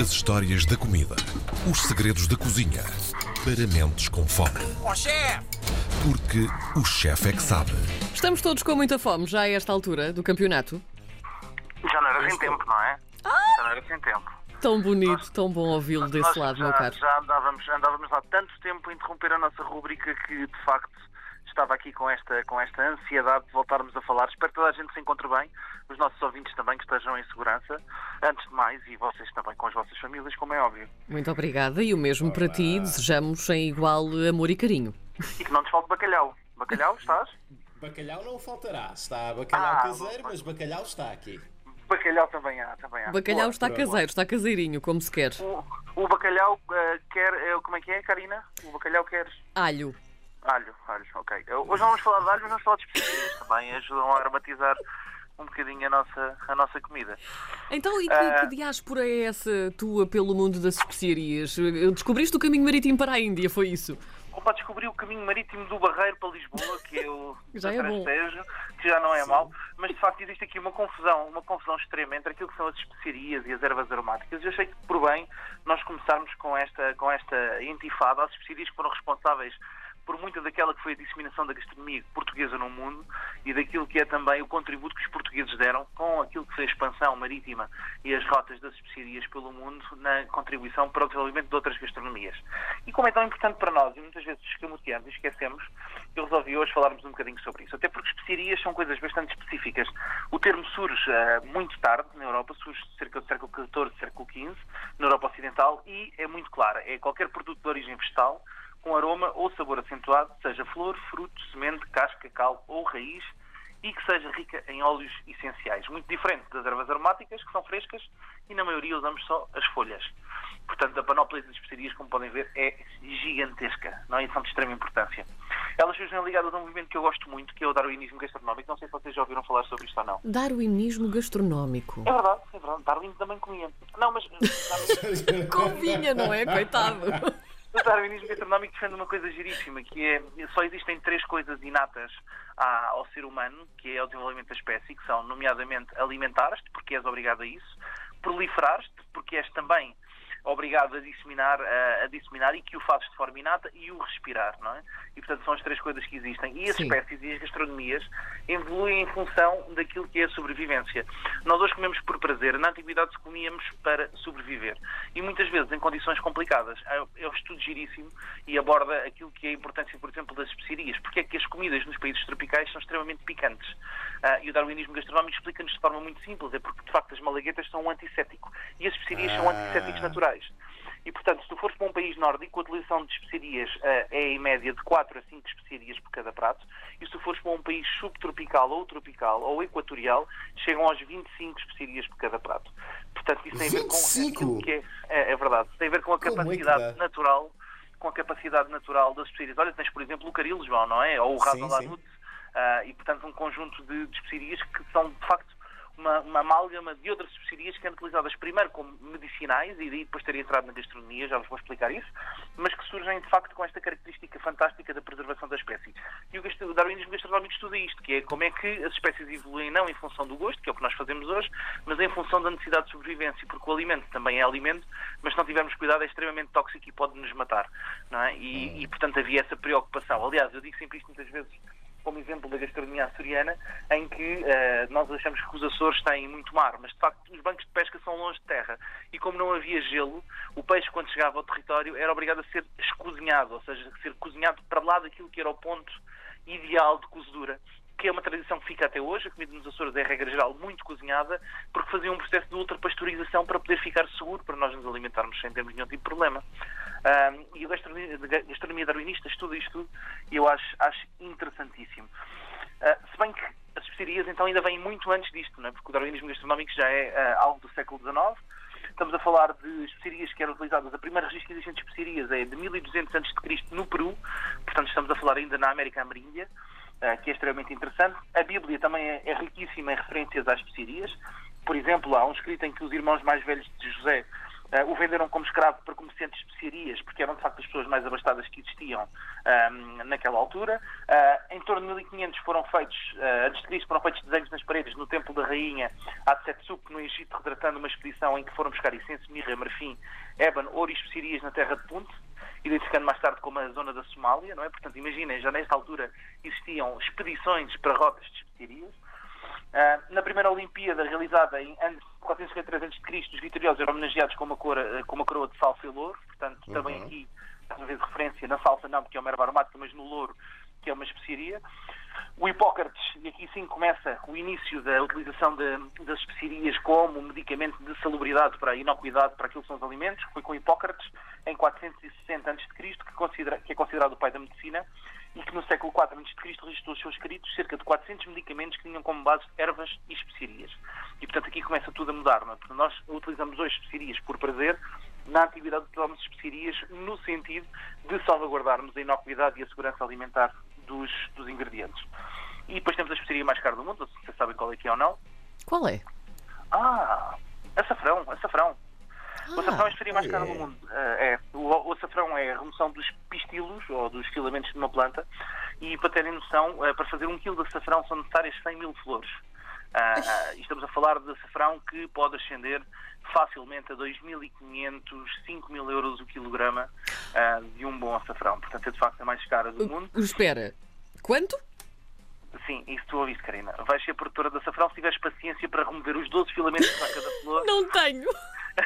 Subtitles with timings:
[0.00, 1.14] As histórias da comida.
[1.70, 2.82] Os segredos da cozinha.
[3.44, 4.60] Para mentes com fome.
[4.82, 5.44] Ó chefe!
[6.02, 6.46] Porque
[6.78, 7.72] o chefe é que sabe.
[8.14, 10.80] Estamos todos com muita fome já a esta altura do campeonato.
[11.82, 12.98] Já não era sem tempo, não é?
[13.24, 14.30] Já não era sem tempo.
[14.62, 16.96] Tão bonito, tão bom ouvi-lo desse Nós lado, já, meu caro.
[16.96, 20.98] já andávamos, andávamos há tanto tempo a interromper a nossa rúbrica que, de facto,
[21.50, 24.28] estava aqui com esta, com esta ansiedade de voltarmos a falar.
[24.28, 25.50] Espero que toda a gente se encontre bem,
[25.88, 27.76] os nossos ouvintes também que estejam em segurança.
[28.22, 30.88] Antes de mais, e vocês também com as vossas famílias, como é óbvio.
[31.08, 34.94] Muito obrigada e o mesmo para ti, desejamos em igual amor e carinho.
[35.38, 36.34] E que não nos falte bacalhau.
[36.56, 37.28] Bacalhau, estás?
[37.80, 38.90] Bacalhau não faltará.
[38.94, 41.40] Está bacalhau Ah, caseiro, mas bacalhau está aqui.
[41.88, 43.10] Bacalhau também há, também há.
[43.10, 43.50] Bacalhau Boa.
[43.50, 43.86] está boa, boa.
[43.88, 45.32] caseiro, está caseirinho, como se quer.
[45.40, 45.64] O,
[45.96, 47.32] o bacalhau eh, quer.
[47.34, 48.44] eh, como é que é, Karina?
[48.64, 49.26] O bacalhau quer.
[49.54, 49.92] Alho.
[50.42, 51.36] Alho, alho, ok.
[51.68, 53.72] Hoje vamos falar de alho, mas vamos falar de especiarias também.
[53.76, 54.76] Ajudam a aromatizar
[55.38, 57.18] um bocadinho a nossa, a nossa comida.
[57.70, 58.40] Então, e que, Ah.
[58.40, 61.56] que diáspora é essa tua pelo mundo das especiarias?
[61.94, 63.98] Descobriste o caminho marítimo para a Índia, foi isso?
[64.32, 68.04] Opa, descobri o caminho marítimo do Barreiro para Lisboa, que o Já é bom.
[68.80, 72.16] Que já não é mau, mas de facto existe aqui uma confusão, uma confusão extrema
[72.16, 74.42] entre aquilo que são as especiarias e as ervas aromáticas.
[74.42, 75.28] Eu achei que por bem
[75.66, 79.54] nós começarmos com esta, com esta intifada às especiarias que foram responsáveis
[80.06, 83.04] por muita daquela que foi a disseminação da gastronomia portuguesa no mundo
[83.44, 86.64] e daquilo que é também o contributo que os portugueses deram com aquilo que foi
[86.64, 87.70] a expansão marítima
[88.04, 92.36] e as rotas das especiarias pelo mundo na contribuição para o desenvolvimento de outras gastronomias.
[92.86, 95.62] E como é tão importante para nós e muitas vezes escamoteamos e esquecemos,
[96.16, 97.76] eu resolvi hoje falarmos um bocadinho sobre isso.
[97.76, 99.88] Até porque especiarias são coisas bastante específicas.
[100.30, 104.56] O termo surge ah, muito tarde na Europa, surge cerca do século XIV, século XV,
[104.98, 106.82] na Europa Ocidental e é muito clara.
[106.86, 108.42] É qualquer produto de origem vegetal
[108.82, 113.24] com aroma ou sabor acentuado, seja flor, fruto, semente, casca, cal ou raiz,
[113.82, 115.88] e que seja rica em óleos essenciais.
[115.88, 118.02] Muito diferente das ervas aromáticas, que são frescas,
[118.48, 120.02] e na maioria usamos só as folhas.
[120.66, 124.24] Portanto, a panóplia das especiarias, como podem ver, é gigantesca, não é?
[124.24, 125.26] E são de extrema importância.
[125.78, 128.68] Elas surgem ligadas a um movimento que eu gosto muito, que é o darwinismo gastronómico.
[128.68, 130.20] Não sei se vocês já ouviram falar sobre isto ou não.
[130.22, 132.02] Darwinismo gastronómico.
[132.06, 132.82] É verdade, é verdade.
[132.84, 133.70] Darwin também comia.
[133.98, 134.28] Não, mas
[135.50, 136.44] Convinha, não é?
[136.44, 137.00] Coitado.
[137.72, 140.22] O darwinismo gastronómico defende uma coisa giríssima, que é
[140.54, 142.10] só existem três coisas inatas
[142.56, 147.04] ao ser humano, que é o desenvolvimento da espécie, que são, nomeadamente, alimentar-te, porque és
[147.04, 147.78] obrigado a isso,
[148.22, 149.94] proliferar-te, porque és também
[150.44, 153.98] obrigado a disseminar, a, a disseminar e que o fazes de forma inata, e o
[153.98, 154.82] respirar, não é?
[155.16, 156.56] E, portanto, são as três coisas que existem.
[156.56, 156.84] E as Sim.
[156.84, 158.02] espécies e as gastronomias
[158.48, 161.04] evoluem em função daquilo que é a sobrevivência.
[161.44, 164.76] Nós hoje comemos por prazer, na antiguidade comíamos para sobreviver.
[165.14, 166.78] E muitas vezes em condições complicadas.
[167.16, 168.10] É um estudo giríssimo
[168.46, 170.98] e aborda aquilo que é a importância, por exemplo, das especiarias.
[171.00, 173.76] Porque é que as comidas nos países tropicais são extremamente picantes?
[174.22, 176.52] Ah, e o darwinismo gastronómico explica-nos de forma muito simples.
[176.54, 178.52] É porque, de facto, as malaguetas são um antisséptico.
[178.78, 179.52] E as especiarias são Ah.
[179.52, 180.29] antissépticos naturais.
[181.04, 184.28] E, portanto, se tu fores para um país nórdico, a utilização de especiarias ah, é
[184.32, 186.66] em média de 4 a 5 especiarias por cada prato.
[187.00, 191.58] E se tu fores para um país subtropical ou tropical ou equatorial, chegam aos 25
[191.58, 192.70] especiarias por cada prato.
[193.14, 194.28] Portanto, isso tem a ver com 25?
[194.34, 195.68] aquilo que é, é, é verdade.
[195.78, 197.04] Tem a ver com a Como é capacidade dá?
[197.04, 197.50] natural
[197.98, 199.58] com a capacidade natural das especiarias.
[199.58, 201.20] Olha, tens, por exemplo, o caril, João, não é?
[201.20, 202.02] Ou o Sim, rasalanut.
[202.54, 205.54] ah, e, portanto, um conjunto de, de especiarias que são, de facto,
[206.00, 210.24] uma, uma amálgama de outras especiarias que são utilizadas primeiro como medicinais e daí depois
[210.24, 212.06] terem entrado na gastronomia, já vos vou explicar isso,
[212.56, 215.94] mas que surgem de facto com esta característica fantástica da preservação da espécie.
[216.32, 219.88] E o, darwinismo gastronómico estuda isto, que é como é que as espécies evoluem não
[219.88, 221.50] em função do gosto, que é o que nós fazemos hoje,
[221.84, 224.86] mas em função da necessidade de sobrevivência, porque o alimento também é alimento,
[225.22, 227.68] mas se não tivermos cuidado é extremamente tóxico e pode nos matar.
[228.12, 228.34] É?
[228.36, 230.24] e, e, portanto havia essa preocupação.
[230.26, 231.50] Aliás, eu digo sempre isto muitas vezes
[232.02, 233.56] como exemplo da gastronomia açoriana,
[233.90, 237.40] em que eh, nós achamos que os Açores têm muito mar, mas de facto os
[237.40, 238.78] bancos de pesca são longe de terra.
[239.12, 240.24] E como não havia gelo,
[240.54, 244.14] o peixe, quando chegava ao território, era obrigado a ser escozinhado, ou seja, a ser
[244.14, 245.92] cozinhado para lá daquilo que era o ponto
[246.46, 247.60] ideal de cozedura.
[248.00, 249.28] Que é uma tradição que fica até hoje.
[249.28, 251.38] A comida nos Açores é, regra geral, muito cozinhada,
[251.70, 255.52] porque fazia um processo de ultrapasteurização para poder ficar seguro, para nós nos alimentarmos sem
[255.52, 256.42] termos nenhum tipo de problema.
[257.04, 258.18] Ahm, e a gastronomia,
[258.48, 259.90] gastronomia darwinista estuda isto tudo
[260.32, 262.08] e eu acho, acho interessantíssimo.
[262.80, 263.44] Ah, se bem que
[263.76, 265.70] as especiarias então ainda vêm muito antes disto, é?
[265.70, 268.38] porque o darwinismo gastronómico já é ah, algo do século XIX.
[268.88, 270.92] Estamos a falar de especiarias que eram utilizadas.
[270.92, 273.74] A primeira registro de especiarias é de 1200 a.C.
[273.74, 274.16] no Peru,
[274.64, 276.48] portanto estamos a falar ainda na América Ameríndia,
[277.22, 278.16] que é extremamente interessante.
[278.34, 281.10] A Bíblia também é, é riquíssima em referências às especiarias.
[281.64, 284.24] Por exemplo, há um escrito em que os irmãos mais velhos de José
[284.72, 287.88] eh, o venderam como escravo para comerciantes de especiarias, porque eram de facto as pessoas
[287.88, 289.08] mais abastadas que existiam
[289.44, 290.80] ahm, naquela altura.
[291.08, 292.96] Ah, em torno de 1500 foram feitos,
[293.46, 295.90] antes de Cristo, foram feitos desenhos nas paredes no Templo da Rainha
[296.26, 299.98] Hatshepsut, no Egito, retratando uma expedição em que foram buscar incenso, mirra, marfim,
[300.38, 302.08] ébano, ouro e especiarias na terra de Punt,
[302.90, 304.68] identificando mais tarde como a zona da Somália, não é?
[304.68, 306.10] Portanto, imaginem, já nesta altura
[306.42, 308.92] existiam expedições para rotas de especiarias.
[309.72, 314.56] Ah, na primeira Olimpíada, realizada em anos 453 a.C., os vitoriosos eram homenageados com uma,
[314.56, 316.18] cora, com uma coroa de salsa e louro.
[316.26, 317.28] Portanto, também aqui,
[317.68, 320.34] mais uma vez, referência na salsa não, porque é uma erva aromática, mas no louro,
[320.82, 321.60] que é uma especiaria.
[322.36, 327.76] O Hipócrates, e aqui sim começa o início da utilização de- das especiarias como medicamento
[327.82, 331.06] de salubridade para a inocuidade para aquilo que são os alimentos, foi com Hipócrates,
[331.46, 334.84] em 460 a.C., que, considera- que é considerado o pai da medicina,
[335.36, 336.34] e que no século IV a.C.
[336.64, 340.72] registrou os seus escritos cerca de 400 medicamentos que tinham como base ervas e especiarias.
[341.20, 342.56] E portanto aqui começa tudo a mudar, não é?
[342.74, 344.76] Nós utilizamos hoje especiarias por prazer,
[345.26, 347.66] na atividade utilizamos especiarias no sentido
[348.08, 350.52] de salvaguardarmos a inocuidade e a segurança alimentar
[350.90, 352.04] dos, dos ingredientes.
[352.68, 354.88] E depois temos a especiaria mais cara do mundo, se vocês sabem qual é que
[354.88, 355.16] é ou não.
[355.64, 356.00] Qual é?
[356.72, 357.36] Ah,
[357.76, 358.76] açafrão, açafrão.
[359.48, 360.54] O açafrão é a especiaria mais cara do é.
[360.54, 360.76] mundo.
[360.90, 361.40] Eh, é.
[361.56, 365.26] O, o açafrão é a remoção dos pistilos, ou dos filamentos de uma planta,
[365.80, 368.94] e para terem noção, eh, para fazer um quilo de açafrão são necessárias 100 mil
[369.02, 369.30] flores.
[370.56, 372.82] E estamos a falar de açafrão que pode ascender
[373.32, 375.02] facilmente a 2.500,
[375.48, 376.88] 5.000 euros o quilograma
[377.34, 378.60] ah, de um bom açafrão.
[378.60, 380.10] Portanto, é de facto a mais cara do mundo.
[380.14, 380.74] Uh, Espera,
[381.22, 381.56] quanto?
[382.66, 383.72] Sim, isso tu ouviste, Karina.
[383.86, 387.30] Vais ser produtora de açafrão se tiveres paciência para remover os 12 filamentos de cada
[387.42, 388.28] flor Não tenho.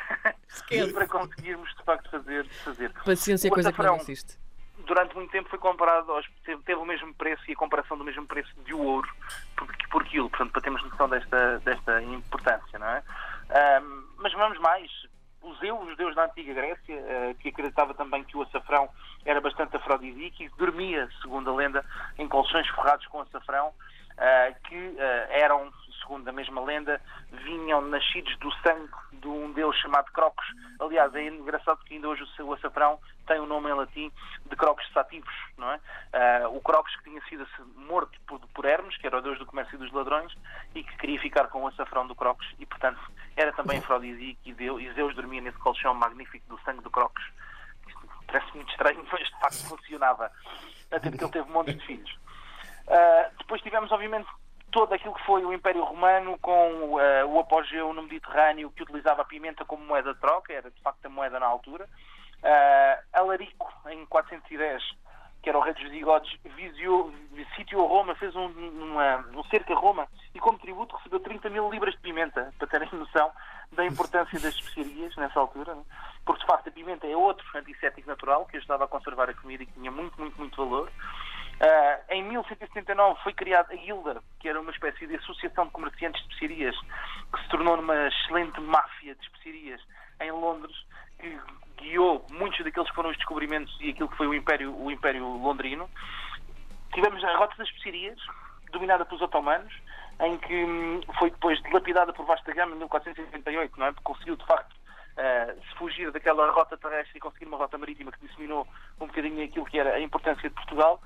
[0.71, 2.47] e para conseguirmos, de facto, fazer.
[2.65, 2.93] fazer.
[3.05, 4.39] Paciência é coisa que não existe.
[4.85, 8.05] Durante muito tempo foi comparado, aos, teve, teve o mesmo preço e a comparação do
[8.05, 9.09] mesmo preço de ouro
[9.57, 13.03] por, por quilo, portanto, para termos noção desta, desta importância, não é?
[13.51, 14.91] Ahm, mas vamos mais.
[15.43, 18.89] Os Zeus, os deuses da antiga Grécia, eh, que acreditava também que o açafrão
[19.27, 21.85] era bastante afrodisíaco e dormia, segundo a lenda,
[22.19, 23.75] em colchões forrados com açafrão,
[24.17, 25.71] eh, que eh, eram,
[26.05, 27.01] segundo a mesma lenda,
[27.33, 30.47] vinham nascidos do sangue de um deus chamado Crocus.
[30.79, 34.13] Aliás, é engraçado que ainda hoje o seu açafrão tem o nome em latim
[34.45, 35.81] de Crocus sativos, não é?
[36.13, 39.47] Ah, o Crocus que tinha sido morto por, por Hermes, que era o deus do
[39.47, 40.33] comércio e dos ladrões,
[40.75, 43.01] e que queria ficar com o açafrão do Crocus, e portanto
[43.37, 47.25] era também afrodisíaco e, Deu- e Zeus dormia nesse colchão magnífico do sangue do Crocus.
[47.89, 50.31] Isto parece muito estranho, mas de facto funcionava.
[50.91, 52.13] Até porque ele teve montes de filhos.
[52.87, 54.29] Uh, depois tivemos, obviamente,
[54.75, 59.23] todo aquilo que foi o Império Romano com uh, o apogeu no Mediterrâneo que utilizava
[59.23, 61.89] a pimenta como moeda de troca, era de facto a moeda na altura.
[62.43, 64.83] Uh, Alarico, em 410,
[65.41, 67.15] que era o rei dos visigodos, visiou,
[67.55, 71.71] sitiou Roma, fez um, uma, um cerco a Roma e como tributo recebeu 30 mil
[71.71, 73.31] libras de pimenta, para terem noção
[73.71, 75.83] da importância das especiarias nessa altura, né?
[76.25, 79.63] porque de facto a pimenta é outro antisséptico natural que ajudava a conservar a comida
[79.63, 80.91] e que tinha muito, muito, muito valor.
[81.61, 86.21] Ah, em 1179 foi criada a Guilda, que era uma espécie de associação de comerciantes
[86.23, 86.77] de especiarias,
[87.33, 89.81] que se tornou numa excelente máfia de especiarias
[90.21, 90.77] em Londres,
[91.19, 91.39] que
[91.79, 95.25] guiou muitos daqueles que foram os descobrimentos e aquilo que foi o Império, o Império
[95.25, 95.89] Londrino.
[96.93, 98.19] Tivemos a Rota das Especiarias,
[98.73, 99.73] dominada pelos otomanos,
[100.21, 103.93] em que hum, foi depois dilapidada por Vasta Gama em 1488, não é?
[103.93, 104.75] Porque conseguiu, de facto,
[105.17, 108.67] eh, se fugir daquela rota terrestre e conseguir uma rota marítima que disseminou
[109.01, 111.01] um bocadinho aquilo que era a importância de Portugal.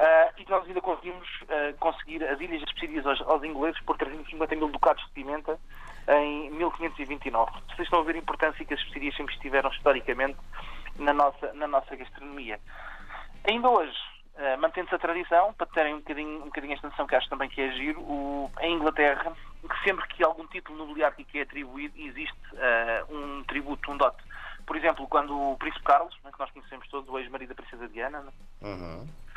[0.00, 4.54] Ah, e nós ainda conseguimos ah, conseguir as ilhas especiarias aos, aos ingleses por 350
[4.54, 5.58] mil ducados de pimenta
[6.08, 7.50] em 1529.
[7.66, 10.38] Vocês estão a ver a importância que as especiarias sempre estiveram historicamente
[11.00, 12.60] na nossa, na nossa gastronomia.
[13.42, 13.98] Ainda hoje,
[14.36, 17.48] ah, mantendo-se a tradição, para terem um bocadinho, um bocadinho esta noção que acho também
[17.48, 19.32] que é giro, o, em Inglaterra,
[19.68, 22.38] que sempre que algum título nobiliário que é atribuído, existe
[23.10, 24.22] um tributo, um dote.
[24.64, 27.88] Por exemplo, quando o Príncipe Carlos, né, que nós conhecemos todos, o ex-marido da Princesa
[27.88, 28.32] Diana, né,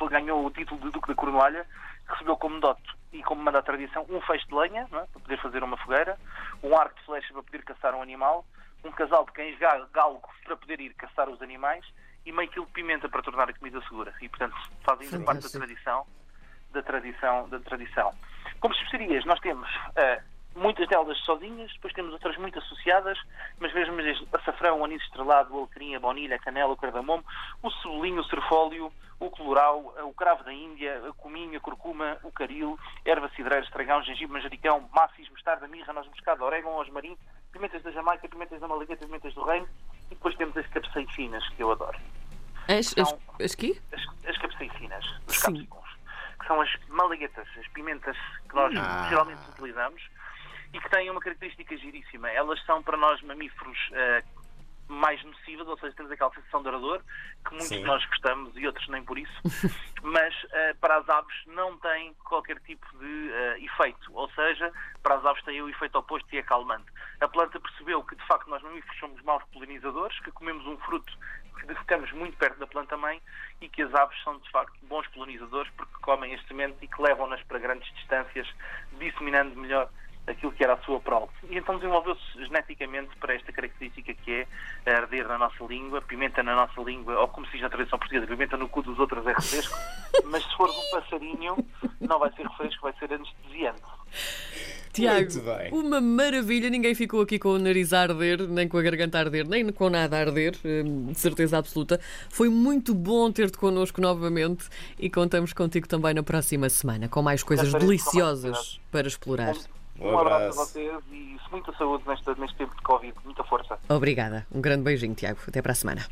[0.09, 1.65] ganhou o título de Duque da Cornualha,
[2.07, 2.81] recebeu como dote
[3.11, 4.85] e como manda a tradição um feixe de lenha, é?
[4.87, 6.17] para poder fazer uma fogueira,
[6.63, 8.45] um arco de flecha para poder caçar um animal,
[8.83, 11.85] um casal de cães ga- galgo para poder ir caçar os animais
[12.25, 14.13] e meio quilo de pimenta para tornar a comida segura.
[14.21, 16.05] E, portanto, fazem parte da tradição,
[16.71, 18.13] da tradição, da tradição.
[18.59, 20.21] Como especiarias, nós temos eh,
[20.55, 23.17] muitas delas sozinhas, depois temos outras muito associadas,
[23.59, 27.23] mas mesmo desde açafrão, o anis estrelado, o alecrim, a baunilha, a canela, o cardamomo,
[27.61, 32.31] o cebolinho, o serfólio, o colorau, o cravo da Índia, a cominho, a curcuma, o
[32.31, 37.15] caril, erva cidreira, estragão, gengibre, manjericão, macis, mostarda, mirra, noz moscada, orégano, osmarim,
[37.51, 39.67] pimentas da Jamaica, pimentas da Malagueta, pimentas do Reino
[40.09, 41.97] e depois temos as capsaicinas, que eu adoro.
[42.67, 43.19] As, as, Não.
[43.45, 43.79] as quê?
[43.93, 45.45] As, as capsaicinas, os Sim.
[45.53, 45.89] capsicums,
[46.39, 48.17] que são as malaguetas, as pimentas
[48.49, 49.05] que nós Ah.
[49.09, 50.01] geralmente utilizamos
[50.73, 52.29] e que têm uma característica giríssima.
[52.29, 54.23] Elas são para nós mamíferos eh,
[54.91, 57.01] mais nocivas, ou seja, temos aquela sensação de ardor,
[57.45, 57.79] que muitos Sim.
[57.79, 59.41] de nós gostamos e outros nem por isso,
[60.03, 65.15] mas eh, para as aves não tem qualquer tipo de eh, efeito, ou seja, para
[65.15, 66.91] as aves tem o efeito oposto e é calmante.
[67.21, 71.11] A planta percebeu que, de facto, nós mamíferos somos maus polinizadores, que comemos um fruto
[71.67, 73.21] que ficamos muito perto da planta-mãe
[73.61, 77.01] e que as aves são, de facto, bons polinizadores porque comem as sementes e que
[77.01, 78.47] levam-nas para grandes distâncias,
[78.97, 79.89] disseminando melhor
[80.27, 81.27] aquilo que era a sua prole.
[81.49, 84.47] E então desenvolveu-se geneticamente para esta característica que
[84.85, 87.97] é arder na nossa língua, pimenta na nossa língua, ou como se diz na tradição
[87.97, 89.77] portuguesa, pimenta no cu dos outros é refresco,
[90.25, 91.57] mas se fores um passarinho,
[91.99, 93.81] não vai ser refresco, vai ser anestesiante.
[94.93, 95.29] Tiago,
[95.71, 96.69] uma maravilha.
[96.69, 99.71] Ninguém ficou aqui com o nariz a arder, nem com a garganta a arder, nem
[99.71, 101.99] com nada a arder, hum, de certeza absoluta.
[102.29, 104.67] Foi muito bom ter-te connosco novamente
[104.99, 109.55] e contamos contigo também na próxima semana com mais coisas deliciosas para explorar.
[110.01, 110.61] Um, Um abraço abraço.
[110.61, 113.77] a vocês e muita saúde nesta, neste tempo de Covid, muita força.
[113.89, 114.47] Obrigada.
[114.51, 115.39] Um grande beijinho, Tiago.
[115.47, 116.05] Até para a semana.